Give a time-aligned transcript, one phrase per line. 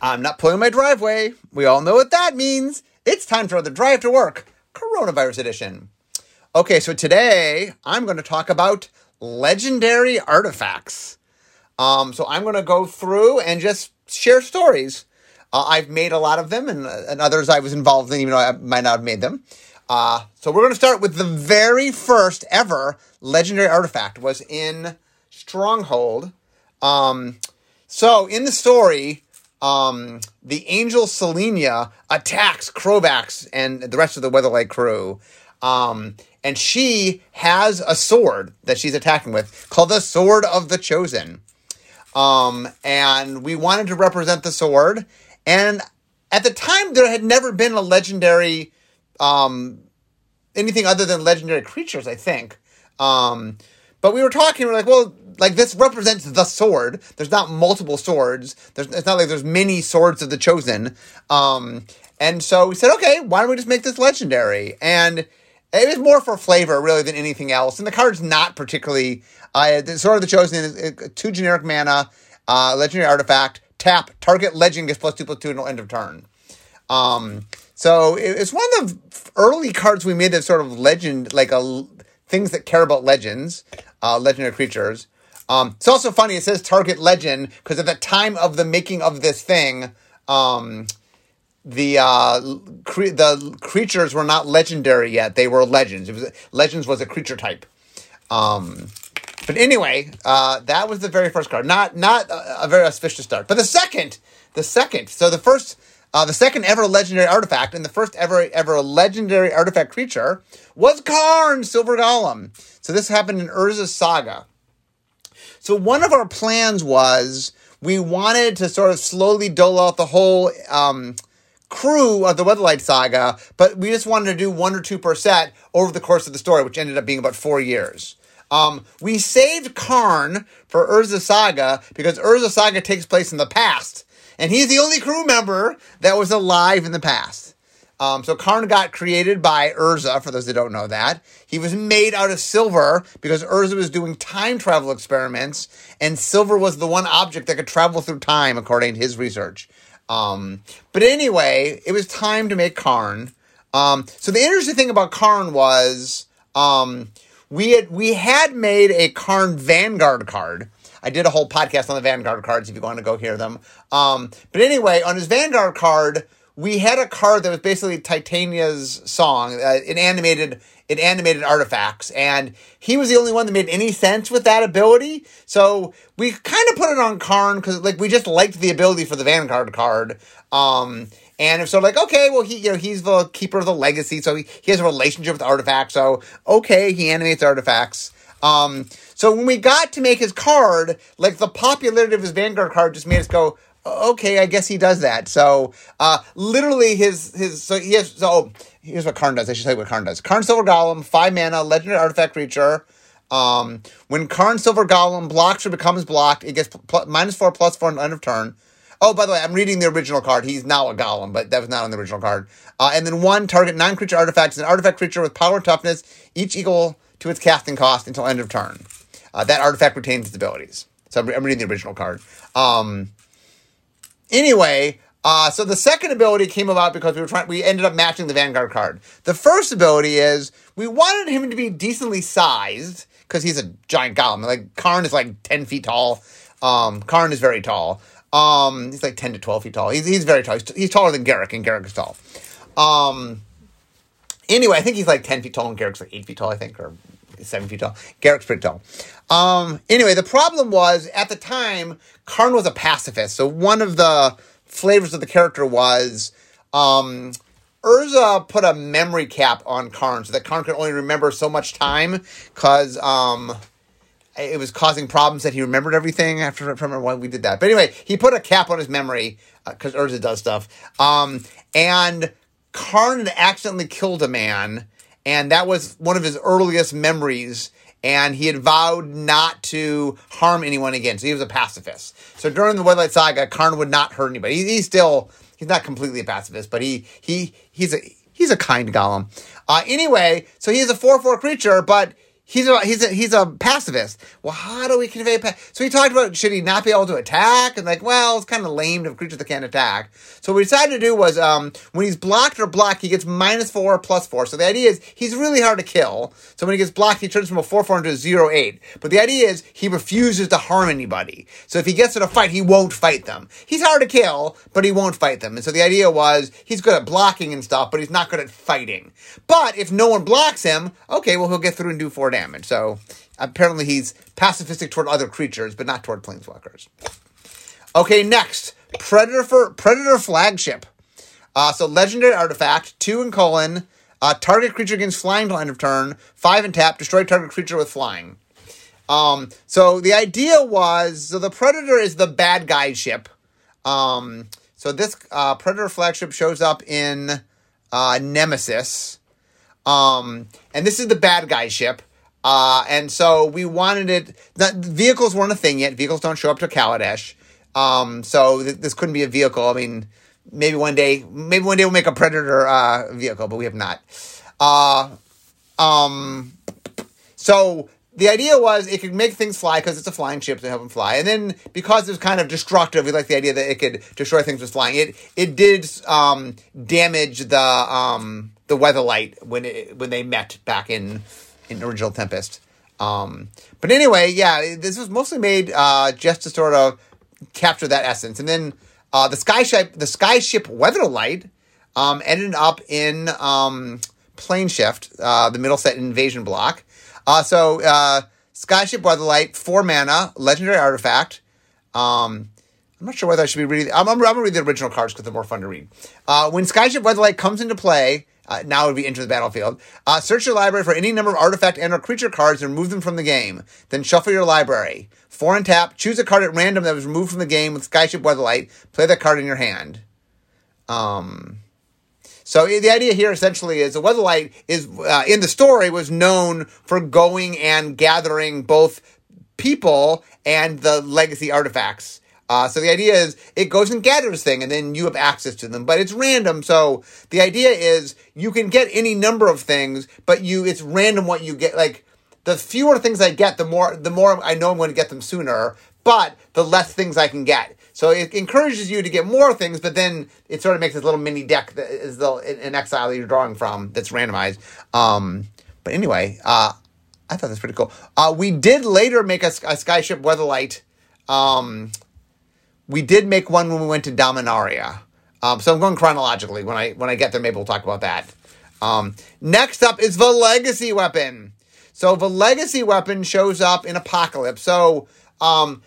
[0.00, 1.32] I'm not pulling my driveway.
[1.52, 2.84] We all know what that means.
[3.04, 5.88] It's time for the drive to work, coronavirus edition.
[6.54, 8.88] Okay, so today I'm going to talk about
[9.18, 11.18] legendary artifacts.
[11.80, 15.04] Um, so I'm going to go through and just share stories.
[15.52, 18.30] Uh, I've made a lot of them, and, and others I was involved in, even
[18.30, 19.42] though I might not have made them.
[19.88, 24.96] Uh, so we're going to start with the very first ever legendary artifact was in
[25.30, 26.30] Stronghold.
[26.82, 27.38] Um,
[27.88, 29.24] so in the story,
[29.60, 35.20] um, the angel Selenia attacks Crovax and the rest of the Weatherlight crew.
[35.60, 40.78] Um, and she has a sword that she's attacking with called the Sword of the
[40.78, 41.40] Chosen.
[42.14, 45.06] Um, and we wanted to represent the sword.
[45.46, 45.82] And
[46.30, 48.72] at the time, there had never been a legendary,
[49.18, 49.80] um,
[50.54, 52.58] anything other than legendary creatures, I think.
[52.98, 53.58] Um,
[54.00, 57.00] but we were talking, we are like, well, like this represents the sword.
[57.16, 58.54] There's not multiple swords.
[58.74, 60.96] There's it's not like there's many swords of the chosen.
[61.30, 61.86] Um,
[62.20, 64.74] and so we said, okay, why don't we just make this legendary?
[64.82, 65.20] And
[65.72, 67.78] it was more for flavor really than anything else.
[67.78, 69.22] And the card's not particularly
[69.54, 72.10] uh, the sword of the chosen is uh, two generic mana,
[72.46, 73.60] uh, legendary artifact.
[73.78, 76.26] Tap target legend gets plus two plus two until end of turn.
[76.90, 81.52] Um, so it's one of the early cards we made that sort of legend, like
[81.52, 81.86] a
[82.26, 83.62] things that care about legends,
[84.02, 85.06] uh, legendary creatures.
[85.48, 86.36] Um, it's also funny.
[86.36, 89.92] It says target legend because at the time of the making of this thing,
[90.26, 90.86] um,
[91.64, 92.40] the uh,
[92.84, 95.34] cre- the creatures were not legendary yet.
[95.34, 96.10] They were legends.
[96.10, 97.66] Was legends was a creature type.
[98.30, 98.88] Um,
[99.46, 101.66] but anyway, uh, that was the very first card.
[101.66, 103.48] Not not a, a, very auspicious start.
[103.48, 104.18] But the second,
[104.54, 105.08] the second.
[105.08, 105.78] So the first,
[106.12, 110.42] uh, the second ever legendary artifact and the first ever ever legendary artifact creature
[110.74, 112.50] was Karn Silver Golem.
[112.88, 114.46] So this happened in Urza's Saga.
[115.60, 120.06] So one of our plans was we wanted to sort of slowly dole out the
[120.06, 121.16] whole um,
[121.68, 125.14] crew of the Weatherlight saga, but we just wanted to do one or two per
[125.14, 128.16] set over the course of the story, which ended up being about four years.
[128.50, 134.06] Um, we saved Karn for Urza Saga because Urza Saga takes place in the past,
[134.38, 137.47] and he's the only crew member that was alive in the past.
[138.00, 141.22] Um, so Karn got created by Urza, for those that don't know that.
[141.46, 145.68] He was made out of silver because Urza was doing time travel experiments,
[146.00, 149.68] and silver was the one object that could travel through time, according to his research.
[150.08, 153.32] Um, but anyway, it was time to make Karn.
[153.74, 157.10] Um, so the interesting thing about Karn was um,
[157.50, 160.70] we had we had made a Karn Vanguard card.
[161.02, 163.36] I did a whole podcast on the Vanguard cards if you want to go hear
[163.36, 163.60] them.
[163.92, 166.26] Um, but anyway, on his Vanguard card,
[166.58, 170.60] we had a card that was basically Titania's song, uh, an animated
[170.90, 174.64] an animated artifacts, and he was the only one that made any sense with that
[174.64, 175.24] ability.
[175.46, 179.04] So we kind of put it on Karn because like we just liked the ability
[179.04, 180.18] for the Vanguard card.
[180.50, 181.08] Um,
[181.38, 184.20] and if so like, okay, well he you know he's the keeper of the legacy,
[184.20, 185.94] so he, he has a relationship with artifacts.
[185.94, 188.12] So okay, he animates artifacts.
[188.42, 192.72] Um, so when we got to make his card, like the popularity of his Vanguard
[192.72, 193.58] card just made us go,
[194.10, 195.28] okay, I guess he does that.
[195.28, 199.48] So, uh, literally his, his, so he has, so here's what Karn does.
[199.48, 200.20] I should tell you what Karn does.
[200.20, 202.84] Karn Silver Golem, five mana, legendary artifact creature.
[203.30, 207.76] Um, when Karn Silver Golem blocks or becomes blocked, it gets pl- minus four, plus
[207.76, 208.54] four on end of turn.
[209.00, 210.44] Oh, by the way, I'm reading the original card.
[210.44, 212.48] He's now a golem, but that was not on the original card.
[212.80, 215.64] Uh, and then one target non creature artifact is an artifact creature with power and
[215.64, 216.02] toughness,
[216.34, 218.78] each equal to its casting cost until end of turn.
[219.32, 220.86] Uh, that artifact retains its abilities.
[221.10, 222.20] So I'm, I'm reading the original card.
[222.56, 223.12] Um,
[224.30, 227.48] Anyway, uh, so the second ability came about because we were trying.
[227.48, 229.00] We ended up matching the Vanguard card.
[229.24, 234.16] The first ability is we wanted him to be decently sized because he's a giant
[234.16, 234.44] golem.
[234.44, 236.22] Like Karn is like ten feet tall.
[236.62, 238.00] Um, Karn is very tall.
[238.32, 239.90] Um, he's like ten to twelve feet tall.
[239.90, 240.54] He's he's very tall.
[240.54, 242.16] He's, he's taller than Garruk, and Garruk is tall.
[242.76, 243.42] Um,
[244.48, 246.50] anyway, I think he's like ten feet tall, and Garruk's like eight feet tall.
[246.50, 246.92] I think, or
[247.44, 247.96] seven feet tall.
[248.20, 248.80] Garruk's pretty tall.
[249.30, 253.36] Um, anyway, the problem was at the time, Karn was a pacifist.
[253.36, 256.32] So one of the flavors of the character was
[256.72, 257.32] um,
[257.82, 261.74] Urza put a memory cap on Karn so that Karn could only remember so much
[261.74, 262.22] time
[262.54, 263.54] because um,
[264.36, 266.40] it was causing problems that he remembered everything.
[266.40, 267.60] after remember when we did that.
[267.60, 270.68] But anyway, he put a cap on his memory because uh, Urza does stuff.
[271.00, 271.44] Um,
[271.74, 272.32] and
[272.72, 274.86] Karn accidentally killed a man,
[275.28, 277.70] and that was one of his earliest memories
[278.02, 281.18] and he had vowed not to harm anyone again.
[281.18, 282.16] So he was a pacifist.
[282.40, 284.54] So during the Weatherlight Saga, Karn would not hurt anybody.
[284.54, 287.98] He, he's still he's not completely a pacifist, but he he he's a
[288.32, 289.26] he's a kind golem.
[289.68, 292.14] Uh, anyway, so he's a four four creature, but
[292.50, 294.24] He's a he's a he's a pacifist.
[294.42, 296.90] Well, how do we convey a pa- So he talked about should he not be
[296.90, 299.66] able to attack and like, well, it's kind of lame to have creatures that can't
[299.66, 300.14] attack.
[300.40, 303.26] So what we decided to do was um, when he's blocked or blocked, he gets
[303.26, 304.46] minus four or plus four.
[304.46, 306.32] So the idea is he's really hard to kill.
[306.56, 308.80] So when he gets blocked, he turns from a four four into a zero eight.
[309.00, 311.46] But the idea is he refuses to harm anybody.
[311.66, 313.50] So if he gets in a fight, he won't fight them.
[313.66, 315.56] He's hard to kill, but he won't fight them.
[315.56, 318.40] And so the idea was he's good at blocking and stuff, but he's not good
[318.40, 319.12] at fighting.
[319.46, 322.37] But if no one blocks him, okay, well he'll get through and do four damage
[322.38, 322.64] damage.
[322.66, 322.98] So
[323.38, 326.88] apparently he's pacifistic toward other creatures, but not toward planeswalkers.
[327.94, 330.86] Okay, next Predator for Predator flagship.
[331.56, 333.88] Uh, so legendary artifact, two and colon.
[334.20, 336.16] Uh, target creature gains flying till end of turn.
[336.34, 336.98] Five and tap.
[336.98, 338.36] Destroy target creature with flying.
[339.08, 343.28] Um, so the idea was so the Predator is the bad guy ship.
[343.84, 347.40] Um, so this uh, Predator flagship shows up in
[347.90, 349.18] uh, Nemesis.
[349.86, 352.02] Um, and this is the bad guy ship.
[352.44, 354.38] Uh, and so we wanted it.
[354.56, 355.94] Vehicles weren't a thing yet.
[355.94, 357.34] Vehicles don't show up to Kaladesh.
[357.74, 359.68] Um, so th- this couldn't be a vehicle.
[359.68, 360.06] I mean,
[360.50, 363.74] maybe one day, maybe one day we'll make a Predator uh, vehicle, but we have
[363.74, 364.00] not.
[364.60, 365.10] Uh,
[365.78, 366.52] um,
[367.36, 367.88] so
[368.18, 370.80] the idea was it could make things fly because it's a flying ship to help
[370.80, 373.70] them fly, and then because it was kind of destructive, we like the idea that
[373.70, 374.96] it could destroy things with flying.
[374.96, 380.90] It it did um, damage the um, the Weatherlight when it when they met back
[380.90, 381.22] in
[381.68, 382.60] in original Tempest.
[383.00, 383.48] Um,
[383.80, 387.00] but anyway, yeah, this was mostly made uh, just to sort of
[387.52, 388.40] capture that essence.
[388.40, 388.72] And then
[389.12, 391.48] uh, the skyship, the skyship Weatherlight,
[391.96, 394.00] um, ended up in um,
[394.36, 396.84] Planeshift, uh, the middle set invasion block.
[397.26, 398.22] Uh, so uh,
[398.54, 401.40] skyship Weatherlight, four mana, legendary artifact.
[401.94, 402.50] Um,
[403.00, 403.92] I'm not sure whether I should be reading.
[403.92, 405.88] I'm, I'm, I'm gonna read the original cards because they're more fun to read.
[406.26, 409.80] Uh, when Skyship Weatherlight comes into play, uh, now would be enter the battlefield.
[410.06, 412.90] Uh, search your library for any number of artifact and or creature cards and remove
[412.90, 413.62] them from the game.
[413.90, 415.08] Then shuffle your library.
[415.28, 415.96] Four and tap.
[415.96, 418.70] Choose a card at random that was removed from the game with Skyship Weatherlight.
[418.92, 420.00] Play that card in your hand.
[420.88, 421.58] Um.
[422.44, 426.64] So the idea here essentially is the Weatherlight is uh, in the story was known
[426.64, 429.02] for going and gathering both
[429.58, 432.17] people and the legacy artifacts.
[432.48, 435.54] Uh, so the idea is it goes and gathers thing and then you have access
[435.54, 436.62] to them, but it's random.
[436.62, 441.26] So the idea is you can get any number of things, but you, it's random
[441.26, 441.76] what you get.
[441.76, 442.06] Like
[442.44, 445.10] the fewer things I get, the more, the more I know I'm going to get
[445.10, 447.76] them sooner, but the less things I can get.
[447.92, 451.04] So it encourages you to get more things, but then it sort of makes this
[451.04, 454.58] little mini deck that is the, an exile you're drawing from that's randomized.
[454.94, 455.48] Um,
[455.84, 456.72] but anyway, uh,
[457.28, 457.92] I thought that's pretty cool.
[458.16, 460.82] Uh, we did later make a, a Skyship Weatherlight.
[461.28, 461.92] Um,
[462.88, 465.00] we did make one when we went to Dominaria.
[465.42, 466.64] Um, so I'm going chronologically.
[466.64, 468.32] When I when I get there, maybe we'll talk about that.
[468.82, 471.52] Um, next up is the legacy weapon.
[471.92, 474.62] So the legacy weapon shows up in Apocalypse.
[474.62, 475.08] So
[475.40, 475.82] um,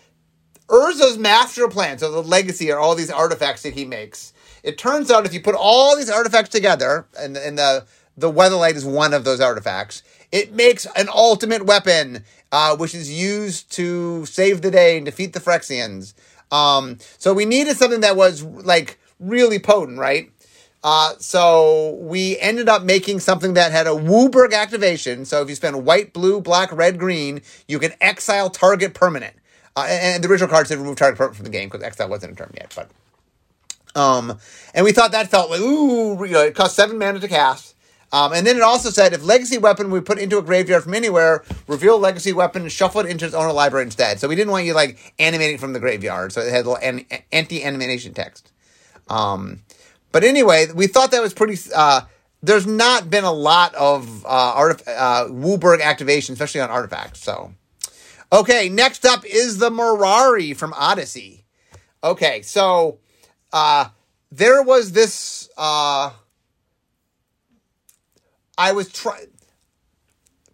[0.68, 1.98] Urza's master plan.
[1.98, 4.32] So the legacy are all these artifacts that he makes.
[4.62, 7.84] It turns out if you put all these artifacts together, and, and the
[8.16, 13.10] the Weatherlight is one of those artifacts, it makes an ultimate weapon, uh, which is
[13.10, 16.14] used to save the day and defeat the Phyrexians.
[16.52, 20.30] Um, so we needed something that was like really potent, right?
[20.84, 25.24] Uh, so we ended up making something that had a WUBRG activation.
[25.24, 29.34] So if you spend white, blue, black, red, green, you can exile target permanent.
[29.76, 32.08] Uh, and, and, the original card said remove target permanent from the game because exile
[32.08, 32.72] wasn't a term yet.
[32.76, 32.90] But
[33.98, 34.38] um,
[34.74, 37.71] and we thought that felt like ooh, you know, it cost seven mana to cast.
[38.12, 40.92] Um, and then it also said if legacy weapon we put into a graveyard from
[40.92, 44.20] anywhere, reveal legacy weapon, shuffle it into its owner library instead.
[44.20, 46.32] So we didn't want you like animating from the graveyard.
[46.32, 48.52] So it had a little anti animation text.
[49.08, 49.60] Um,
[50.12, 51.58] but anyway, we thought that was pretty.
[51.74, 52.02] Uh,
[52.42, 57.20] there's not been a lot of uh, artif- uh, activation, especially on artifacts.
[57.20, 57.54] So,
[58.32, 61.44] okay, next up is the Mirari from Odyssey.
[62.04, 62.98] Okay, so
[63.54, 63.88] uh,
[64.30, 65.48] there was this.
[65.56, 66.10] Uh,
[68.58, 69.26] I was trying.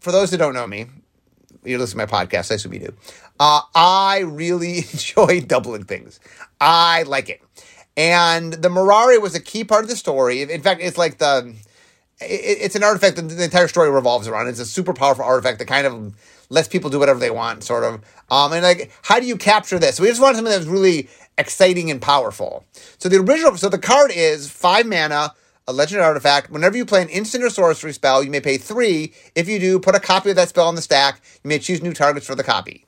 [0.01, 0.87] For those who don't know me,
[1.65, 2.51] you listen to my podcast.
[2.51, 2.95] I assume you do.
[3.41, 6.21] Uh, I really enjoy doubling things.
[6.61, 7.43] I like it,
[7.97, 10.43] and the Mirari was a key part of the story.
[10.43, 11.55] In fact, it's like the
[12.21, 14.49] it, it's an artifact that the entire story revolves around.
[14.49, 16.15] It's a super powerful artifact that kind of
[16.51, 17.95] lets people do whatever they want, sort of.
[18.31, 19.97] Um, and like, how do you capture this?
[19.97, 22.65] So we just wanted something that was really exciting and powerful.
[22.99, 25.35] So the original, so the card is five mana
[25.69, 26.51] a legendary artifact.
[26.51, 29.13] Whenever you play an instant or sorcery spell, you may pay three.
[29.35, 31.21] If you do, put a copy of that spell on the stack.
[31.45, 32.87] You may choose new targets for the copy.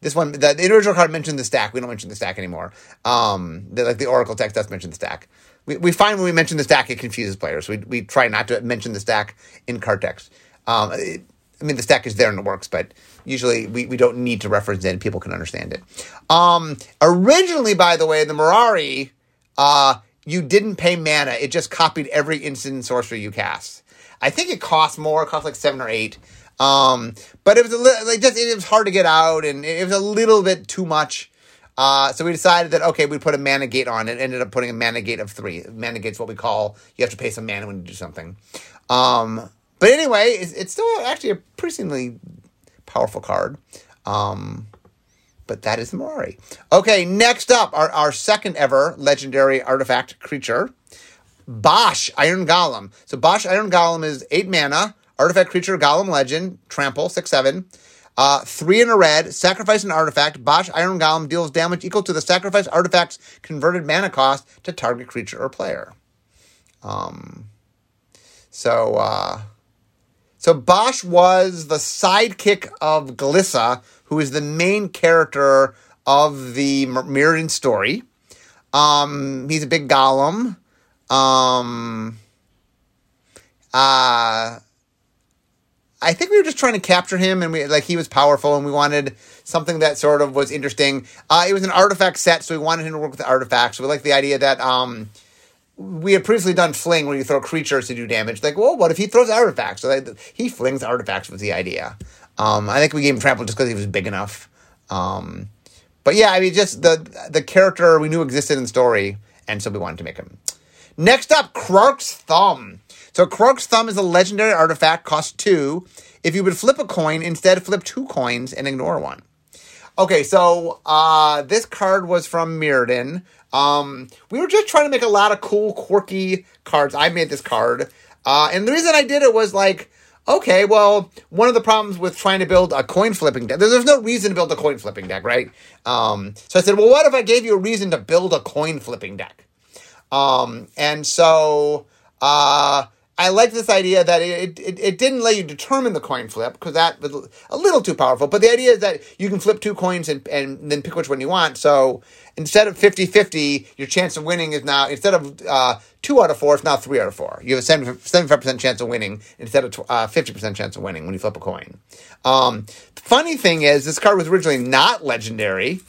[0.00, 1.72] This one, the, the original card mentioned the stack.
[1.72, 2.72] We don't mention the stack anymore.
[3.04, 5.28] Um, the, like the Oracle text does mention the stack.
[5.66, 7.68] We, we find when we mention the stack, it confuses players.
[7.68, 9.36] We, we try not to mention the stack
[9.68, 10.32] in card text.
[10.66, 11.22] Um, it,
[11.60, 12.94] I mean, the stack is there and it works, but
[13.24, 15.82] usually we, we don't need to reference it and people can understand it.
[16.30, 19.10] Um, originally, by the way, the Mirari,
[19.56, 19.96] uh,
[20.28, 21.32] you didn't pay mana.
[21.32, 23.82] It just copied every instant sorcery you cast.
[24.20, 25.22] I think it cost more.
[25.22, 26.18] It cost like seven or eight.
[26.60, 29.84] Um, but it was a like just, it was hard to get out and it
[29.84, 31.30] was a little bit too much.
[31.78, 34.20] Uh, so we decided that okay, we'd put a mana gate on it.
[34.20, 35.64] Ended up putting a mana gate of three.
[35.72, 38.36] Mana gate's what we call you have to pay some mana when you do something.
[38.90, 42.18] Um, but anyway, it's, it's, still actually a pretty seemingly
[42.86, 43.56] powerful card.
[44.04, 44.66] Um,
[45.48, 46.38] but that is the Mirari.
[46.70, 50.70] Okay, next up, our, our second ever legendary artifact creature,
[51.48, 52.92] Bosh Iron Golem.
[53.06, 57.64] So Bosh Iron Golem is eight mana, artifact creature, Golem legend, trample, six seven.
[58.16, 60.44] Uh, three in a red, sacrifice an artifact.
[60.44, 65.06] Bosh Iron Golem deals damage equal to the sacrifice artifact's converted mana cost to target
[65.06, 65.92] creature or player.
[66.82, 67.44] Um,
[68.50, 69.42] so, uh,
[70.36, 75.74] so Bosh was the sidekick of Glissa, who is the main character
[76.06, 78.02] of the Mirrodin story.
[78.72, 80.56] Um, he's a big golem.
[81.10, 82.18] Um,
[83.72, 84.58] uh,
[86.00, 88.56] I think we were just trying to capture him, and we like he was powerful,
[88.56, 91.06] and we wanted something that sort of was interesting.
[91.28, 93.78] Uh, it was an artifact set, so we wanted him to work with artifacts.
[93.78, 95.10] So we like the idea that um,
[95.76, 98.42] we had previously done fling, where you throw creatures to do damage.
[98.42, 99.82] Like, well, what if he throws artifacts?
[99.82, 101.96] So like, he flings artifacts was the idea.
[102.38, 104.48] Um, I think we gave him trample just because he was big enough.
[104.90, 105.48] Um,
[106.04, 106.96] but yeah, I mean, just the
[107.30, 110.38] the character we knew existed in the story, and so we wanted to make him.
[110.96, 112.80] Next up, Krark's Thumb.
[113.12, 115.86] So Krark's Thumb is a legendary artifact, cost two.
[116.24, 119.22] If you would flip a coin, instead flip two coins and ignore one.
[119.98, 123.22] Okay, so uh, this card was from Mirrodin.
[123.52, 126.94] Um, we were just trying to make a lot of cool, quirky cards.
[126.94, 127.90] I made this card.
[128.24, 129.90] Uh, and the reason I did it was like,
[130.28, 133.84] okay, well, one of the problems with trying to build a coin flipping deck, there's
[133.84, 135.50] no reason to build a coin flipping deck, right?
[135.86, 138.40] Um, so I said, well, what if I gave you a reason to build a
[138.40, 139.46] coin flipping deck?
[140.12, 141.86] Um, and so,
[142.20, 142.86] uh,
[143.18, 146.52] I like this idea that it, it, it didn't let you determine the coin flip
[146.52, 148.28] because that was a little too powerful.
[148.28, 151.08] But the idea is that you can flip two coins and, and then pick which
[151.08, 151.56] one you want.
[151.56, 152.00] So
[152.36, 156.30] instead of 50 50, your chance of winning is now, instead of uh, two out
[156.30, 157.40] of four, it's now three out of four.
[157.44, 161.12] You have a 75% chance of winning instead of uh, 50% chance of winning when
[161.12, 161.76] you flip a coin.
[162.24, 165.80] Um, funny thing is, this card was originally not legendary.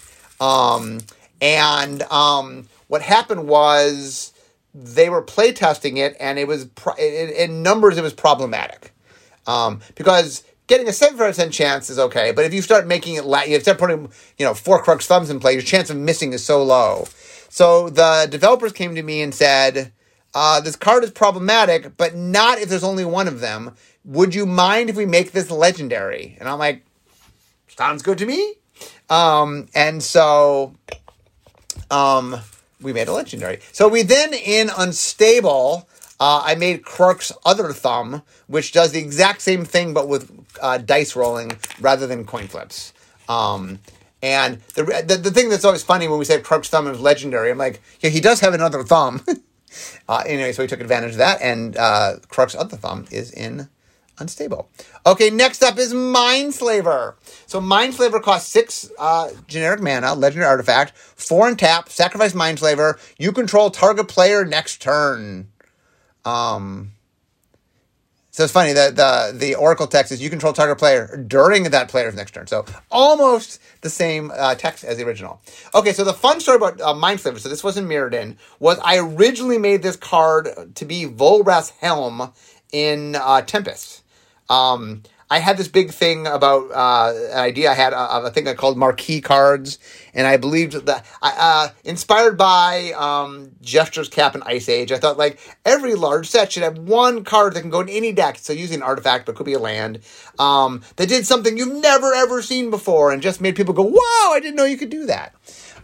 [0.41, 1.01] Um,
[1.41, 4.33] and um, what happened was
[4.73, 8.93] they were playtesting it, and it was in numbers it was problematic
[9.47, 13.25] um, because getting a seven percent chance is okay, but if you start making it,
[13.25, 16.33] la- you start putting you know four Krark's Thumbs in play, your chance of missing
[16.33, 17.07] is so low.
[17.49, 19.91] So the developers came to me and said,
[20.35, 23.75] uh, "This card is problematic, but not if there's only one of them.
[24.05, 26.85] Would you mind if we make this legendary?" And I'm like,
[27.67, 28.55] "Sounds good to me."
[29.09, 30.75] Um, and so,
[31.89, 32.39] um,
[32.81, 33.59] we made a legendary.
[33.71, 35.87] So we then in unstable.
[36.19, 40.29] Uh, I made Krark's other thumb, which does the exact same thing but with
[40.61, 42.93] uh, dice rolling rather than coin flips.
[43.29, 43.79] Um,
[44.21, 47.51] and the, the, the thing that's always funny when we say Krark's thumb is legendary,
[47.51, 49.23] I'm like, yeah, he does have another thumb.
[50.09, 53.69] uh, anyway, so we took advantage of that, and uh, Krark's other thumb is in
[54.19, 54.69] unstable.
[55.05, 57.15] Okay, next up is Mindslaver.
[57.45, 62.99] So Mindslaver costs six uh, generic mana, legendary artifact, four and tap, sacrifice Mindslaver.
[63.17, 65.49] You control target player next turn.
[66.25, 66.91] Um,
[68.31, 71.89] so it's funny that the the Oracle text is you control target player during that
[71.89, 72.47] player's next turn.
[72.47, 75.41] So almost the same uh, text as the original.
[75.75, 79.57] Okay, so the fun story about uh, Mindslaver, so this wasn't Mirrodin, was I originally
[79.57, 82.31] made this card to be Volrath's Helm
[82.71, 84.03] in uh, Tempest.
[84.49, 88.47] Um, I had this big thing about uh, an idea I had of a thing
[88.47, 89.77] I called marquee cards,
[90.15, 95.19] and I believed that uh, inspired by um, Jester's Cap and Ice Age, I thought
[95.19, 98.39] like every large set should have one card that can go in any deck.
[98.39, 99.99] So using an artifact, but could be a land
[100.39, 104.31] um, that did something you've never ever seen before, and just made people go, "Wow!
[104.33, 105.35] I didn't know you could do that."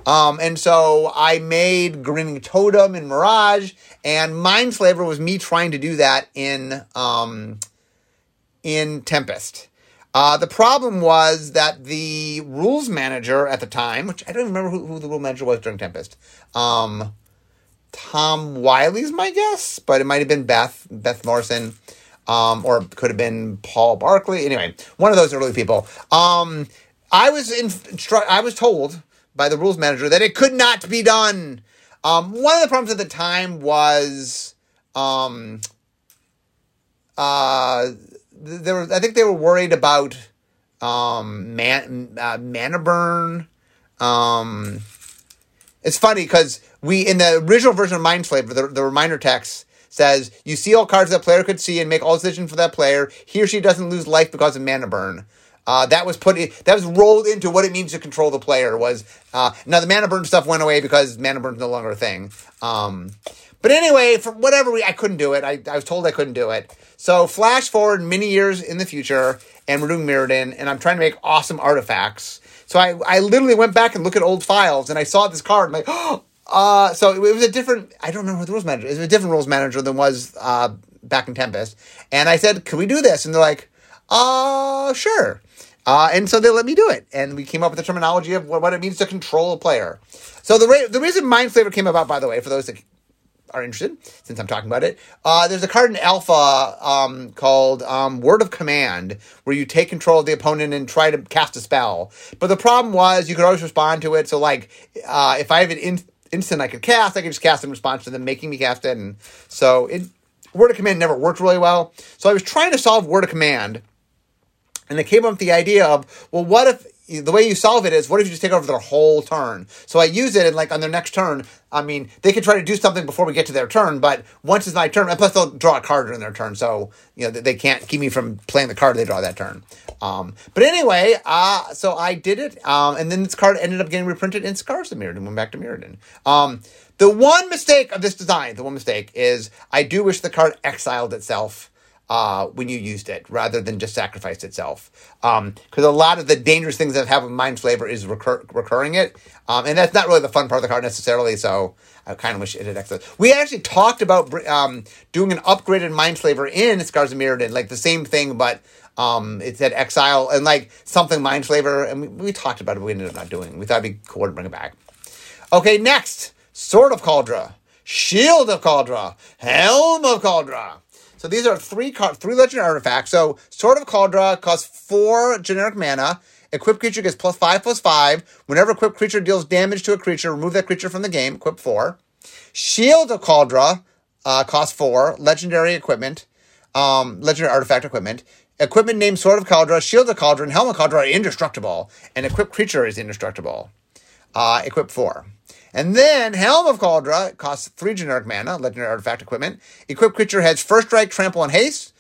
[0.08, 5.78] Um, and so I made Grinning Totem in Mirage, and Mindslaver was me trying to
[5.78, 6.84] do that in.
[6.96, 7.60] Um,
[8.66, 9.70] in Tempest.
[10.14, 14.54] Uh, the problem was that the rules manager at the time, which I don't even
[14.54, 16.18] remember who, who the rule manager was during Tempest,
[16.56, 17.14] um,
[17.92, 21.76] Tom Wylie's my guess, but it might have been Beth, Beth Moursund,
[22.28, 24.46] um, or could have been Paul Barclay.
[24.46, 25.88] Anyway, one of those early people.
[26.12, 26.68] Um,
[27.12, 27.72] I was in,
[28.28, 29.02] I was told
[29.36, 31.62] by the rules manager that it could not be done.
[32.04, 34.56] Um, one of the problems at the time was,
[34.96, 35.62] um,
[37.18, 37.92] uh,
[38.42, 40.18] they were I think they were worried about
[40.82, 43.48] um man uh, mana burn.
[44.00, 44.82] Um,
[45.84, 50.32] it's funny because we in the original version of Mindslaver, the, the reminder text says
[50.44, 53.12] you see all cards that player could see and make all decisions for that player.
[53.26, 55.26] He or she doesn't lose life because of mana burn.
[55.68, 58.78] Uh, that was put that was rolled into what it means to control the player.
[58.78, 61.92] Was uh, now the mana burn stuff went away because mana burn is no longer
[61.92, 62.32] a thing.
[62.62, 63.12] Um,
[63.66, 65.44] but anyway, for whatever reason, I couldn't do it.
[65.44, 66.72] I, I was told I couldn't do it.
[66.98, 70.98] So flash forward many years in the future, and we're doing Mirrodin, and I'm trying
[70.98, 72.42] to make awesome artifacts.
[72.68, 75.42] So I, I literally went back and looked at old files, and I saw this
[75.42, 75.70] card.
[75.70, 77.92] I'm like, oh, uh, so it, was a different.
[78.02, 78.86] I don't remember what the rules manager.
[78.86, 81.76] It was a different rules manager than was uh, back in Tempest.
[82.12, 83.68] And I said, "Can we do this?" And they're like,
[84.10, 85.42] "Uh, sure."
[85.88, 88.34] Uh, and so they let me do it, and we came up with the terminology
[88.34, 90.00] of what, what it means to control a player.
[90.44, 92.78] So the the reason Mindslaver came about, by the way, for those that
[93.52, 97.84] are interested, since I'm talking about it, uh, there's a card in Alpha um, called
[97.84, 101.56] um, Word of Command, where you take control of the opponent and try to cast
[101.56, 102.12] a spell.
[102.40, 104.28] But the problem was you could always respond to it.
[104.28, 104.70] So, like,
[105.08, 107.70] uh, if I have an in- instant I could cast, I could just cast in
[107.70, 108.98] response to them making me cast it.
[108.98, 110.04] And so, it,
[110.54, 111.94] Word of Command never worked really well.
[112.18, 113.82] So I was trying to solve Word of Command,
[114.90, 117.86] and I came up with the idea of, well, what if the way you solve
[117.86, 119.68] it is what if you just take over their whole turn?
[119.86, 122.56] So I use it and like on their next turn, I mean, they can try
[122.56, 125.18] to do something before we get to their turn, but once it's my turn, and
[125.18, 128.10] plus they'll draw a card during their turn, so you know they can't keep me
[128.10, 129.64] from playing the card they draw that turn.
[130.02, 133.90] Um, but anyway, uh, so I did it, um, and then this card ended up
[133.90, 135.98] getting reprinted in Scars of Mirrodin, went back to Mirrodin.
[136.26, 136.62] Um,
[136.98, 140.58] the one mistake of this design, the one mistake is I do wish the card
[140.64, 141.70] exiled itself
[142.10, 144.92] uh, when you used it rather than just sacrifice itself.
[145.22, 148.96] Because um, a lot of the dangerous things that have a Mindslaver is recur- recurring
[148.96, 149.16] it.
[149.48, 151.36] Um, and that's not really the fun part of the card necessarily.
[151.36, 153.08] So I kind of wish it had exited.
[153.18, 157.78] We actually talked about um, doing an upgraded Mindslaver in Scars of Mirrodin, like the
[157.78, 158.62] same thing, but
[158.98, 161.90] um, it said exile and like something Mindslaver.
[161.92, 163.58] And we, we talked about it, we ended up not doing.
[163.58, 164.76] We thought it'd be cool to bring it back.
[165.52, 170.78] Okay, next Sword of Kaldra, Shield of Kaldra, Helm of Kaldra.
[171.18, 173.12] So these are three three legendary artifacts.
[173.12, 176.20] So Sword of Kaldra costs four generic mana.
[176.52, 178.24] Equipped creature gets plus five plus five.
[178.46, 181.36] Whenever equipped creature deals damage to a creature, remove that creature from the game.
[181.36, 181.98] Equip four.
[182.54, 183.84] Shield of Kaldra
[184.26, 185.16] uh, costs four.
[185.18, 186.26] Legendary equipment,
[186.74, 188.24] um, legendary artifact equipment.
[188.58, 192.26] Equipment named Sword of Kaldra, Shield of Kaldra, and Helm of Kaldra are indestructible, and
[192.26, 193.70] equipped creature is indestructible.
[194.34, 195.26] Uh, equip four.
[195.76, 199.60] And then Helm of Kaldra costs three generic mana, legendary artifact equipment.
[199.90, 201.92] Equipped creature has first strike, trample, and haste.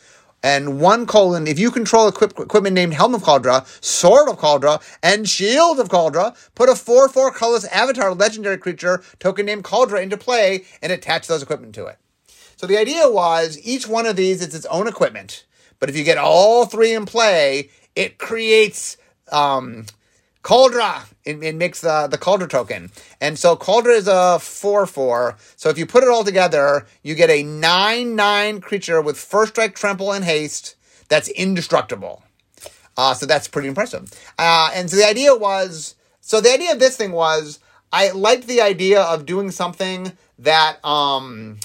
[0.42, 4.82] And one colon, if you control equip, equipment named Helm of Kaldra, Sword of Kaldra,
[5.04, 10.02] and Shield of Kaldra, put a 4 4 colorless avatar legendary creature token named Kaldra
[10.02, 11.98] into play and attach those equipment to it.
[12.56, 15.46] So the idea was each one of these is its own equipment.
[15.82, 18.96] But if you get all three in play, it creates
[19.34, 19.86] um,
[20.46, 21.08] Kaldra.
[21.26, 22.92] It, makes the, the Kaldra token.
[23.20, 25.38] And so Kaldra is a 4 4.
[25.56, 29.54] So if you put it all together, you get a 9 9 creature with first
[29.54, 30.76] strike, trample, and haste
[31.08, 32.24] that's indestructible.
[32.96, 34.12] Uh, so that's pretty impressive.
[34.38, 37.60] Uh, and so the idea was so the idea of this thing was
[37.92, 41.58] I liked the idea of doing something that um,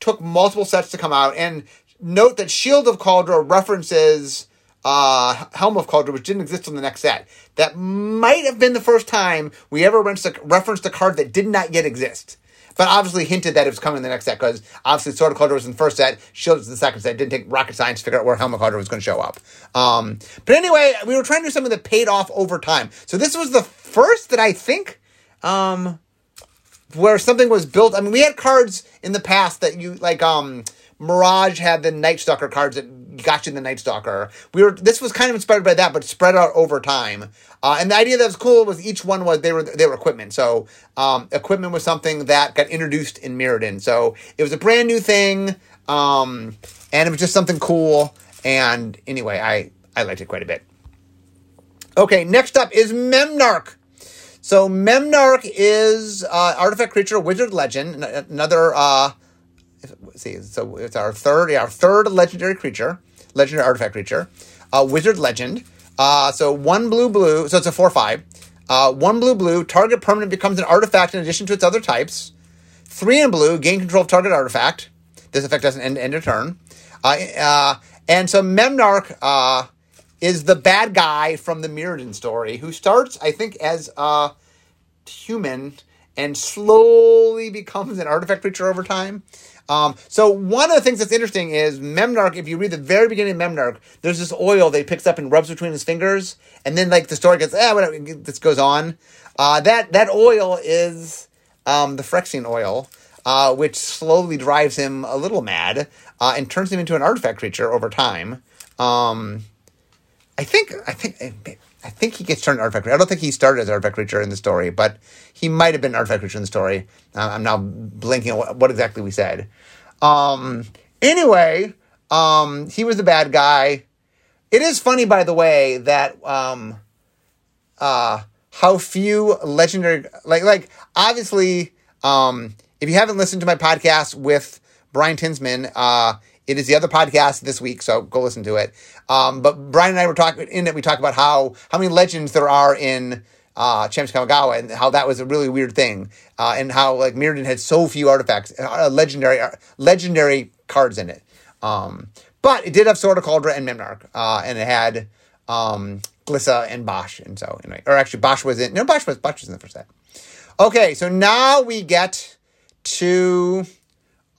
[0.00, 1.34] took multiple sets to come out.
[1.36, 1.64] And
[1.98, 4.48] note that Shield of Kaldra references
[4.84, 7.28] uh, Helm of Kaldra, which didn't exist on the next set.
[7.56, 11.72] That might have been the first time we ever referenced a card that did not
[11.72, 12.36] yet exist.
[12.76, 15.38] But obviously hinted that it was coming in the next set because obviously Sword of
[15.38, 17.16] Kaldra was in the first set, Shield was in the second set.
[17.16, 19.20] Didn't take rocket science to figure out where Helm of Kaldra was going to show
[19.20, 19.38] up.
[19.74, 22.90] Um, but anyway, we were trying to do something that paid off over time.
[23.06, 25.00] So this was the first that I think
[25.42, 25.98] um,
[26.94, 27.94] where something was built.
[27.94, 30.22] I mean, we had cards in the past that you like.
[30.22, 30.64] Um,
[31.02, 34.30] Mirage had the Night Stalker cards that got you in the Night Stalker.
[34.54, 37.24] We were this was kind of inspired by that, but spread out over time.
[37.62, 39.94] Uh, and the idea that was cool was each one was they were they were
[39.94, 40.32] equipment.
[40.32, 43.80] So um, equipment was something that got introduced in Mirrodin.
[43.80, 45.56] So it was a brand new thing,
[45.88, 46.56] um,
[46.92, 48.14] and it was just something cool.
[48.44, 50.62] And anyway, I I liked it quite a bit.
[51.96, 53.74] Okay, next up is Memnarch.
[54.40, 59.12] So Memnarch is uh, artifact creature, wizard legend, another uh,
[60.14, 63.00] see, so it's our third, our third legendary creature,
[63.34, 64.28] legendary artifact creature,
[64.72, 65.64] uh, wizard legend.
[65.98, 68.22] Uh, so one blue blue, so it's a four five.
[68.68, 72.32] Uh, one blue blue, target permanent becomes an artifact in addition to its other types.
[72.84, 74.90] Three in blue, gain control of target artifact.
[75.32, 76.58] This effect doesn't end, end a turn.
[77.02, 77.74] Uh, uh,
[78.08, 79.66] and so Memnarch uh,
[80.20, 84.32] is the bad guy from the Mirrodin story who starts, I think, as a
[85.06, 85.74] human
[86.16, 89.22] and slowly becomes an artifact creature over time.
[89.68, 92.36] Um, so one of the things that's interesting is Memnarch.
[92.36, 95.18] If you read the very beginning of Memnarch, there's this oil that he picks up
[95.18, 98.58] and rubs between his fingers, and then like the story gets ah whatever this goes
[98.58, 98.98] on.
[99.38, 101.28] Uh, that that oil is
[101.64, 102.88] um, the Phyrexian oil,
[103.24, 105.88] uh, which slowly drives him a little mad
[106.20, 108.42] uh, and turns him into an artifact creature over time.
[108.78, 109.44] Um,
[110.36, 112.94] I think I think I think he gets turned artifact creature.
[112.94, 114.98] I don't think he started as artifact creature in the story, but
[115.32, 116.86] he might have been artifact creature in the story.
[117.14, 119.48] Uh, I'm now blinking what, what, exactly we said.
[120.00, 120.64] Um,
[121.00, 121.74] anyway,
[122.10, 123.84] um, he was the bad guy.
[124.50, 126.76] It is funny, by the way, that um,
[127.78, 131.72] uh, how few legendary like like obviously
[132.04, 134.60] um, if you haven't listened to my podcast with
[134.92, 136.14] Brian Tinsman, uh,
[136.46, 138.74] it is the other podcast this week, so go listen to it.
[139.08, 140.74] Um, but Brian and I were talking in it.
[140.74, 143.22] We talked about how how many legends there are in
[143.56, 147.14] uh, Champs Kamigawa and how that was a really weird thing, uh, and how like
[147.14, 151.22] Mirrodin had so few artifacts, uh, legendary uh, legendary cards in it.
[151.62, 152.08] Um,
[152.40, 155.08] but it did have Sword of Kaldra and Memnarch, uh, and it had
[155.48, 159.18] um, Glissa and Bosh, and so anyway, or actually Bosh was in no Bosh was
[159.18, 159.86] Bosh was in the first set.
[160.58, 162.36] Okay, so now we get
[162.84, 163.64] to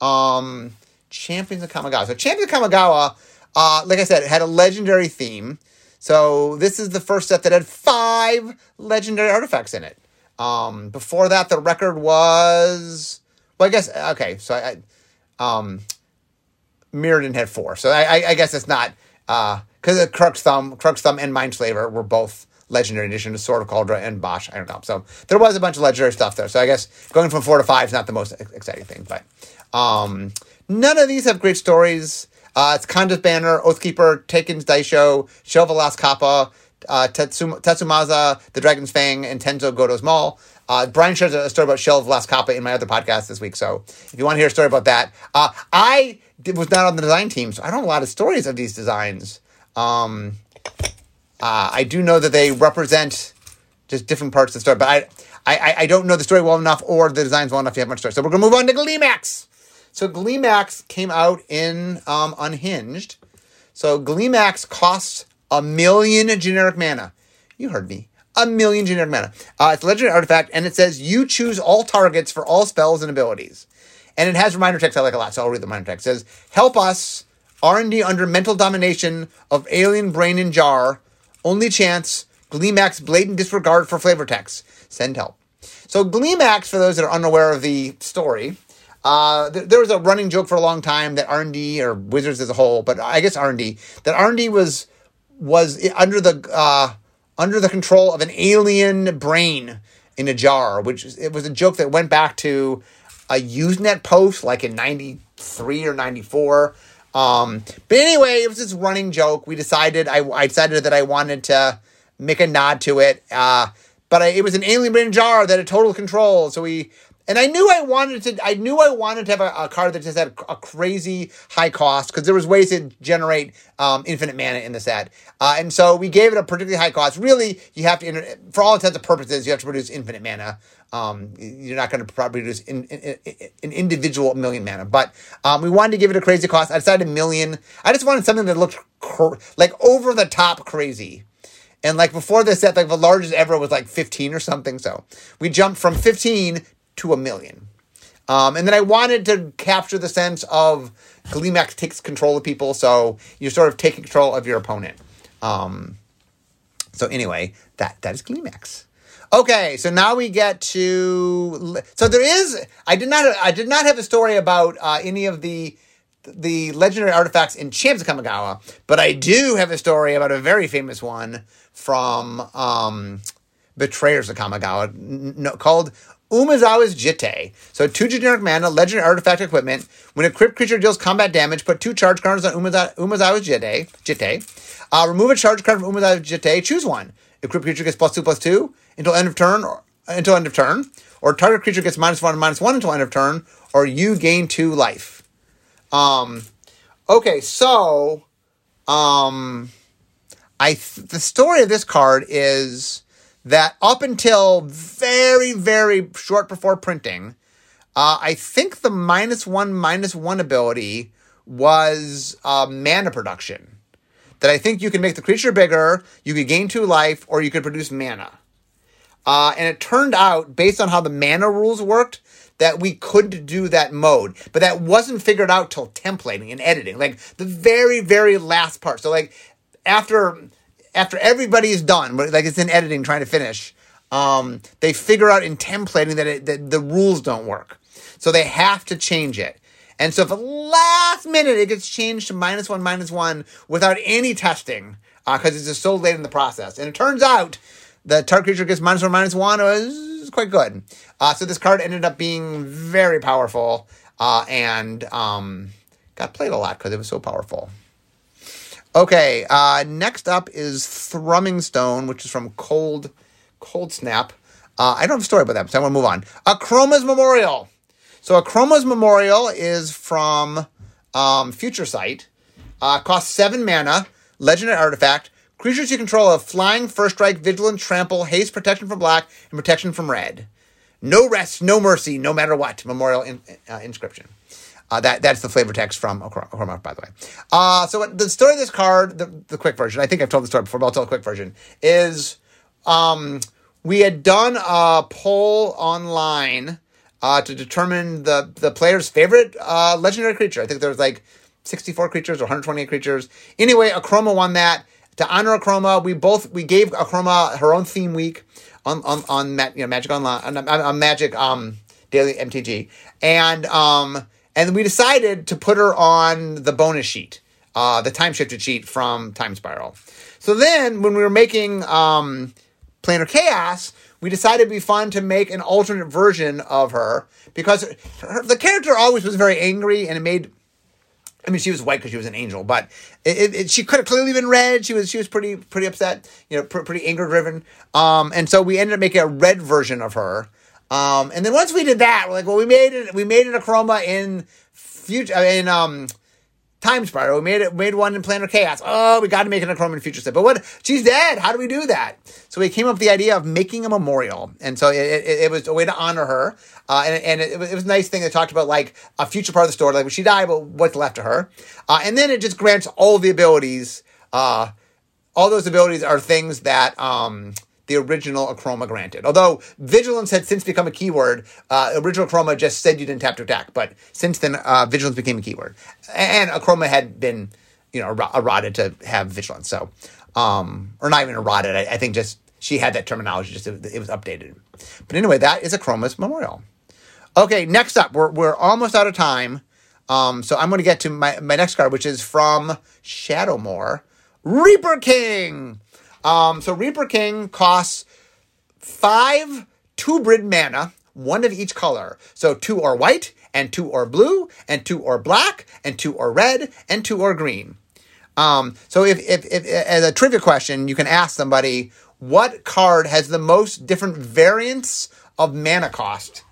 [0.01, 0.75] um,
[1.13, 2.07] Champions of Kamigawa.
[2.07, 3.15] So Champions of Kamigawa,
[3.55, 5.59] uh, like I said, had a legendary theme.
[5.99, 9.97] So this is the first set that had five legendary artifacts in it.
[10.39, 13.21] Um, before that, the record was
[13.57, 14.37] well, I guess okay.
[14.39, 14.77] So I,
[15.39, 15.81] um,
[16.93, 17.75] Mirrodin had four.
[17.75, 18.91] So I, I, I guess it's not
[19.27, 23.67] because uh, Krark's Thumb, Krark's Thumb, and Mindslaver were both legendary edition to Sword of
[23.67, 24.49] Kaldra and Bosh.
[24.51, 24.79] I don't know.
[24.83, 26.47] So there was a bunch of legendary stuff there.
[26.47, 29.23] So I guess going from four to five is not the most exciting thing, but
[29.77, 30.33] um,
[30.69, 32.27] None of these have great stories.
[32.55, 36.51] Uh, it's Konda's Banner, Oathkeeper, Takeno's Daisho, Shell of Last Kappa,
[36.87, 40.39] uh, Tetsum- Tatsumasa, The Dragon's Fang, and Tenza Godo's Maul.
[40.69, 43.41] Uh, Brian shares a story about Shell of Last Kappa in my other podcast this
[43.41, 43.55] week.
[43.55, 46.85] So if you want to hear a story about that, uh, I did, was not
[46.85, 49.41] on the design team, so I don't know a lot of stories of these designs.
[49.75, 50.33] Um,
[51.41, 53.33] uh, I do know that they represent
[53.87, 55.07] just different parts of the story, but I,
[55.45, 57.89] I, I don't know the story well enough or the designs well enough to have
[57.89, 58.13] much story.
[58.13, 59.47] So we're going to move on to Gleemax.
[59.93, 63.17] So Gleemax came out in um, Unhinged.
[63.73, 67.13] So Gleemax costs a million generic mana.
[67.59, 68.09] You heard me.
[68.35, 69.31] A million generic mana.
[69.59, 73.03] Uh, it's a legendary artifact, and it says you choose all targets for all spells
[73.03, 73.67] and abilities.
[74.17, 76.07] And it has reminder text I like a lot, so I'll read the reminder text.
[76.07, 77.25] It says, help us,
[77.61, 81.01] R&D under mental domination of alien brain in jar.
[81.45, 84.91] Only chance, Gleemax blatant disregard for flavor text.
[84.91, 85.37] Send help.
[85.61, 88.57] So Gleemax, for those that are unaware of the story,
[89.03, 91.81] uh, th- there was a running joke for a long time that R and D
[91.81, 94.49] or Wizards as a whole, but I guess R and D that R and D
[94.49, 94.87] was
[95.39, 96.93] was under the uh,
[97.37, 99.79] under the control of an alien brain
[100.15, 102.83] in a jar, which it was a joke that went back to
[103.29, 106.75] a Usenet post like in '93 or '94.
[107.13, 109.45] Um, but anyway, it was this running joke.
[109.45, 111.79] We decided I, I decided that I wanted to
[112.17, 113.23] make a nod to it.
[113.29, 113.67] Uh,
[114.09, 116.49] but I, it was an alien brain jar that had total control.
[116.49, 116.91] So we
[117.27, 118.45] and I knew I wanted to.
[118.45, 121.31] I knew I wanted to have a, a card that just had a, a crazy
[121.51, 125.55] high cost because there was ways to generate um, infinite mana in the set, uh,
[125.57, 127.17] and so we gave it a particularly high cost.
[127.17, 130.59] Really, you have to, for all intents and purposes, you have to produce infinite mana.
[130.91, 135.13] Um, you're not going to probably produce in, in, in, an individual million mana, but
[135.43, 136.71] um, we wanted to give it a crazy cost.
[136.71, 137.57] I decided a million.
[137.83, 141.23] I just wanted something that looked cr- like over the top crazy.
[141.83, 144.79] And like before this set, like the largest ever was like 15 or something.
[144.79, 145.03] So
[145.39, 146.63] we jumped from 15
[146.97, 147.67] to a million.
[148.27, 150.91] Um, and then I wanted to capture the sense of
[151.25, 154.97] Gleemax takes control of people, so you're sort of taking control of your opponent.
[155.41, 155.97] Um,
[156.93, 158.85] so anyway, that that is Gleemax.
[159.33, 163.85] Okay, so now we get to so there is I did not I did not
[163.85, 165.75] have a story about uh, any of the
[166.25, 170.39] the legendary artifacts in Champs of Kamigawa, but I do have a story about a
[170.39, 173.21] very famous one from um,
[173.75, 175.91] Betrayers of Kamigawa called
[176.33, 177.53] Umezawa's Jitte.
[177.73, 179.87] So two generic mana, legendary artifact equipment.
[180.15, 183.89] When equipped creature deals combat damage, put two charge cards on Umezawa, Umezawa's Jitte.
[184.03, 184.87] Jitte.
[184.91, 186.63] Uh, remove a charge card from Umezawa's Jitte.
[186.63, 187.13] Choose one.
[187.43, 190.47] If crypt creature gets plus two plus two until end of turn, or, until end
[190.47, 190.89] of turn,
[191.21, 194.47] or target creature gets minus one minus one until end of turn, or you gain
[194.47, 195.21] two life.
[195.91, 196.43] Um,
[197.07, 198.23] okay, so
[198.87, 199.69] um,
[200.59, 203.02] I th- the story of this card is
[203.45, 207.35] that up until very, very short before printing,
[207.95, 211.11] uh, I think the minus one, minus one ability
[211.45, 213.77] was uh, mana production.
[214.39, 217.41] That I think you can make the creature bigger, you could gain two life, or
[217.41, 218.39] you could produce mana.
[219.25, 222.19] Uh, and it turned out, based on how the mana rules worked,
[222.57, 226.97] that we could do that mode, but that wasn't figured out till templating and editing,
[226.97, 228.99] like the very, very last part.
[228.99, 229.33] So like
[229.85, 230.49] after
[230.95, 233.73] after everybody is done, like it's in editing trying to finish,
[234.11, 237.79] um, they figure out in templating that, it, that the rules don't work.
[238.19, 239.59] So they have to change it.
[239.99, 243.97] And so if at last minute it gets changed to minus one, minus one without
[244.03, 246.77] any testing, because uh, it's just so late in the process.
[246.77, 247.57] And it turns out
[248.05, 250.83] the target creature gets minus one, minus one was quite good.
[251.19, 253.87] Uh, so this card ended up being very powerful
[254.19, 255.69] uh, and um,
[256.15, 257.69] got played a lot because it was so powerful.
[258.95, 263.09] Okay, uh, next up is Thrumming Stone, which is from Cold
[263.59, 264.33] Cold Snap.
[264.77, 266.21] Uh, I don't have a story about that, so I'm going to move on.
[266.45, 267.69] Akroma's Memorial.
[268.21, 270.67] So Akroma's Memorial is from
[271.15, 272.27] um, Future Sight.
[272.83, 274.05] Uh, costs seven mana,
[274.37, 275.31] legendary artifact.
[275.57, 279.91] Creatures you control have flying, first strike, vigilant, trample, haste, protection from black, and protection
[279.91, 280.45] from red.
[281.01, 282.85] No rest, no mercy, no matter what.
[282.85, 284.27] Memorial in, uh, inscription.
[284.91, 287.09] Uh, that that's the flavor text from Akroma, by the way.
[287.51, 290.43] Uh, so the story of this card, the, the quick version, I think I've told
[290.43, 292.37] the story before, but I'll tell the quick version, is
[292.85, 293.39] um,
[293.83, 296.79] we had done a poll online
[297.21, 300.61] uh, to determine the, the player's favorite uh, legendary creature.
[300.61, 301.23] I think there was like
[301.63, 303.29] 64 creatures or 128 creatures.
[303.57, 304.85] Anyway, Akroma won that.
[305.17, 308.43] To honor Akroma, we both we gave Akroma her own theme week
[308.83, 311.77] on on on you know, Magic Online on, on Magic um,
[312.09, 312.89] Daily MTG,
[313.21, 317.41] and um, and we decided to put her on the bonus sheet,
[317.75, 319.95] uh, the time shifted sheet from Time Spiral.
[320.39, 322.53] So then, when we were making um,
[323.01, 327.83] Planar Chaos, we decided it'd be fun to make an alternate version of her because
[328.21, 330.51] her, the character always was very angry, and it made.
[331.45, 332.89] I mean, she was white because she was an angel, but
[333.25, 334.85] it, it, she could have clearly been red.
[334.85, 337.65] She was she was pretty pretty upset, you know, pr- pretty anger driven.
[337.93, 340.47] Um, and so we ended up making a red version of her.
[340.91, 343.13] Um, and then once we did that, we're like, well, we made it.
[343.13, 346.07] We made it Akroma in future in um
[346.83, 347.39] time spiral.
[347.39, 348.81] We made it made one in Planar Chaos.
[348.85, 350.33] Oh, we got to make an Akroma in future set.
[350.33, 350.63] But what?
[350.83, 351.39] She's dead.
[351.39, 352.17] How do we do that?
[352.49, 355.39] So we came up with the idea of making a memorial, and so it, it,
[355.43, 356.55] it was a way to honor her.
[356.87, 359.53] Uh, and and it, it, was a nice thing that talked about like a future
[359.53, 361.49] part of the story, like when she died, but what's left of her.
[361.87, 364.03] Uh, and then it just grants all the abilities.
[364.31, 364.69] Uh,
[365.35, 367.53] all those abilities are things that um,
[367.93, 369.25] the original Akroma granted.
[369.25, 373.35] Although Vigilance had since become a keyword, uh, original Akroma just said you didn't have
[373.37, 375.75] to attack, but since then uh, Vigilance became a keyword,
[376.13, 377.49] and Akroma had been,
[377.91, 379.69] you know, eroded to have Vigilance.
[379.69, 379.89] So,
[380.35, 381.75] um, or not even eroded.
[381.75, 383.53] I, I think just she had that terminology.
[383.53, 384.55] Just it, it was updated.
[385.07, 386.63] But anyway, that is Akroma's memorial.
[387.35, 389.61] Okay, next up, we're we're almost out of time.
[390.09, 394.01] Um, so I'm going to get to my, my next card, which is from Shadowmoor,
[394.43, 395.79] Reaper King.
[396.23, 398.05] Um, so Reaper King costs
[398.79, 402.17] five two brid mana, one of each color.
[402.33, 406.31] So two are white, and two are blue, and two are black, and two are
[406.31, 407.77] red, and two are green.
[408.35, 413.05] Um, so if, if, if as a trivia question, you can ask somebody what card
[413.05, 416.43] has the most different variants of mana cost.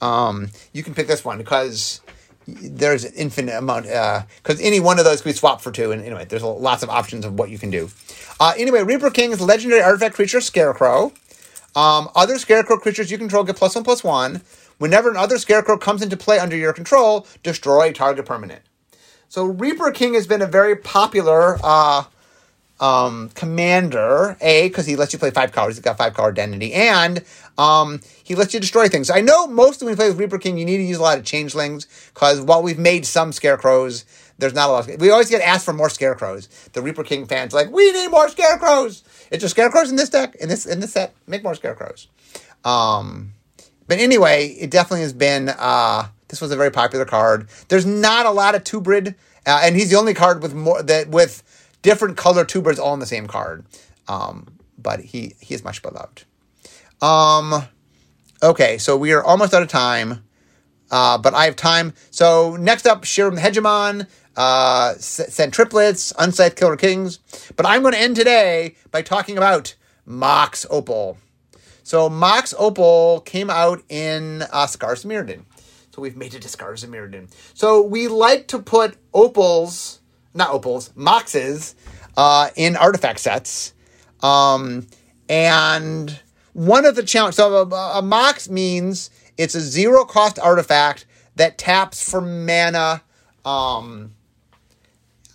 [0.00, 2.00] Um, you can pick this one because
[2.46, 5.90] there's an infinite amount because uh, any one of those can be swapped for two
[5.90, 7.90] and anyway there's lots of options of what you can do.
[8.38, 11.12] Uh, anyway reaper king is legendary artifact creature scarecrow.
[11.74, 14.42] Um, other scarecrow creatures you control get plus one plus one.
[14.78, 18.62] Whenever another scarecrow comes into play under your control destroy target permanent.
[19.28, 22.04] So reaper king has been a very popular uh,
[22.80, 26.74] um, commander, A, because he lets you play five colors, he's got five color identity,
[26.74, 27.24] and
[27.56, 29.10] um, he lets you destroy things.
[29.10, 31.18] I know most when you play with Reaper King, you need to use a lot
[31.18, 34.04] of changelings, because while we've made some scarecrows,
[34.38, 34.88] there's not a lot.
[34.88, 36.48] Of, we always get asked for more scarecrows.
[36.74, 39.02] The Reaper King fans like, we need more scarecrows.
[39.30, 41.14] It's just scarecrows in this deck, in this in this set.
[41.26, 42.08] Make more scarecrows.
[42.64, 43.32] Um,
[43.88, 45.48] but anyway, it definitely has been.
[45.48, 47.48] Uh, this was a very popular card.
[47.68, 49.14] There's not a lot of two brid,
[49.46, 51.42] uh, and he's the only card with more that with
[51.82, 53.64] different color tubers all in the same card.
[54.08, 56.24] Um, but he he is much beloved.
[57.00, 57.66] Um,
[58.42, 60.22] okay, so we are almost out of time.
[60.90, 61.94] Uh, but I have time.
[62.10, 67.18] So next up, Sharuum the Hegemon, uh, Sen Triplets, Unscythed Killer Kings.
[67.56, 71.18] But I'm going to end today by talking about Mox Opal.
[71.82, 75.44] So Mox Opal came out in uh, Scars Mirrodin.
[75.94, 77.30] So we've made it to Scars Mirrodin.
[77.54, 80.00] So we like to put opals
[80.36, 81.74] not opals, moxes
[82.16, 83.72] uh, in artifact sets.
[84.22, 84.86] Um,
[85.28, 86.18] and
[86.52, 91.58] one of the challenges, so a, a mox means it's a zero cost artifact that
[91.58, 93.02] taps for mana,
[93.44, 94.14] um,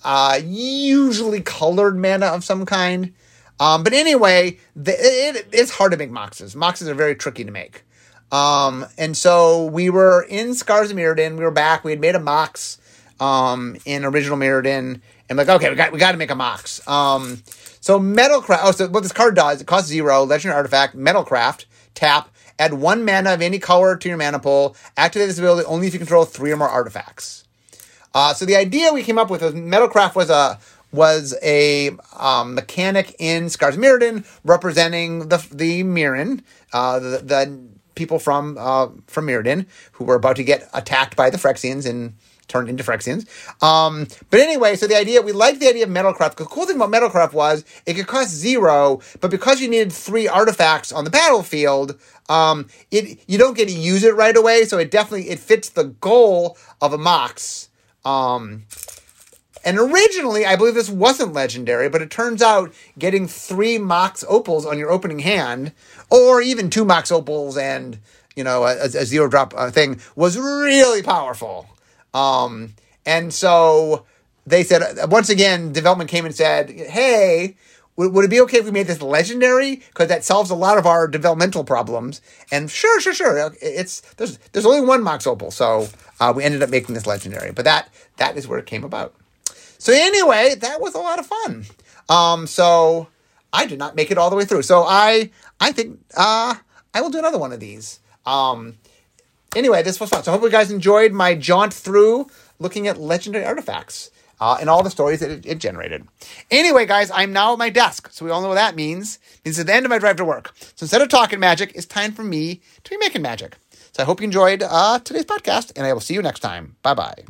[0.03, 3.13] uh, usually colored mana of some kind.
[3.59, 6.55] Um, but anyway, the, it, it's hard to make moxes.
[6.55, 7.83] Moxes are very tricky to make.
[8.31, 11.37] Um, and so we were in Scars of Mirrodin.
[11.37, 11.83] We were back.
[11.83, 12.79] We had made a mox
[13.21, 14.99] um, in original Mirrodin.
[15.29, 16.85] And like, okay, we got we got to make a mox.
[16.87, 17.41] Um,
[17.79, 18.59] so Metalcraft.
[18.63, 19.61] Oh, so what this card does?
[19.61, 20.23] It costs zero.
[20.25, 20.97] Legendary artifact.
[20.97, 21.65] Metalcraft.
[21.93, 22.29] Tap.
[22.59, 24.75] Add one mana of any color to your mana pool.
[24.97, 27.45] Activate this ability only if you control three or more artifacts.
[28.13, 30.59] Uh, so the idea we came up with was Metalcraft was a
[30.91, 36.41] was a um, mechanic in Scars Mirrodin representing the the Mirran,
[36.73, 37.59] uh, the, the
[37.95, 42.15] people from uh, from Mirrodin who were about to get attacked by the Phyrexians and
[42.51, 43.25] turned into Phyrexians.
[43.63, 46.35] Um, but anyway, so the idea we liked the idea of Metalcraft.
[46.35, 50.27] The cool thing about Metalcraft was it could cost zero, but because you needed three
[50.27, 54.65] artifacts on the battlefield, um, it you don't get to use it right away.
[54.65, 57.69] So it definitely it fits the goal of a Mox.
[58.03, 58.63] Um,
[59.63, 64.65] and originally, I believe this wasn't legendary, but it turns out getting three Mox Opals
[64.65, 65.71] on your opening hand,
[66.09, 67.99] or even two Mox Opals and
[68.35, 71.67] you know a, a zero drop uh, thing, was really powerful.
[72.13, 74.05] Um, and so
[74.45, 77.55] they said once again, development came and said, "Hey,
[77.95, 79.77] would, would it be okay if we made this legendary?
[79.77, 82.21] Because that solves a lot of our developmental problems."
[82.51, 83.53] And sure, sure, sure.
[83.61, 85.87] It's there's there's only one Mox Opal, so
[86.19, 87.51] uh, we ended up making this legendary.
[87.51, 89.13] But that that is where it came about.
[89.77, 91.65] So anyway, that was a lot of fun.
[92.09, 93.07] Um, so
[93.53, 94.63] I did not make it all the way through.
[94.63, 96.55] So I I think uh,
[96.93, 97.99] I will do another one of these.
[98.25, 98.77] Um,
[99.55, 100.23] anyway, this was fun.
[100.23, 102.27] So I hope you guys enjoyed my jaunt through
[102.59, 104.11] looking at legendary artifacts.
[104.39, 106.07] Uh, and all the stories that it, it, generated.
[106.49, 109.19] Anyway, guys, I'm now at my desk, so we all know what that means.
[109.35, 110.51] It means the end of my drive to work.
[110.57, 113.57] So instead of talking magic, it's time for me to be making magic.
[113.91, 116.75] So I hope you enjoyed uh, today's podcast, and I will see you next time.
[116.81, 117.23] Bye bye.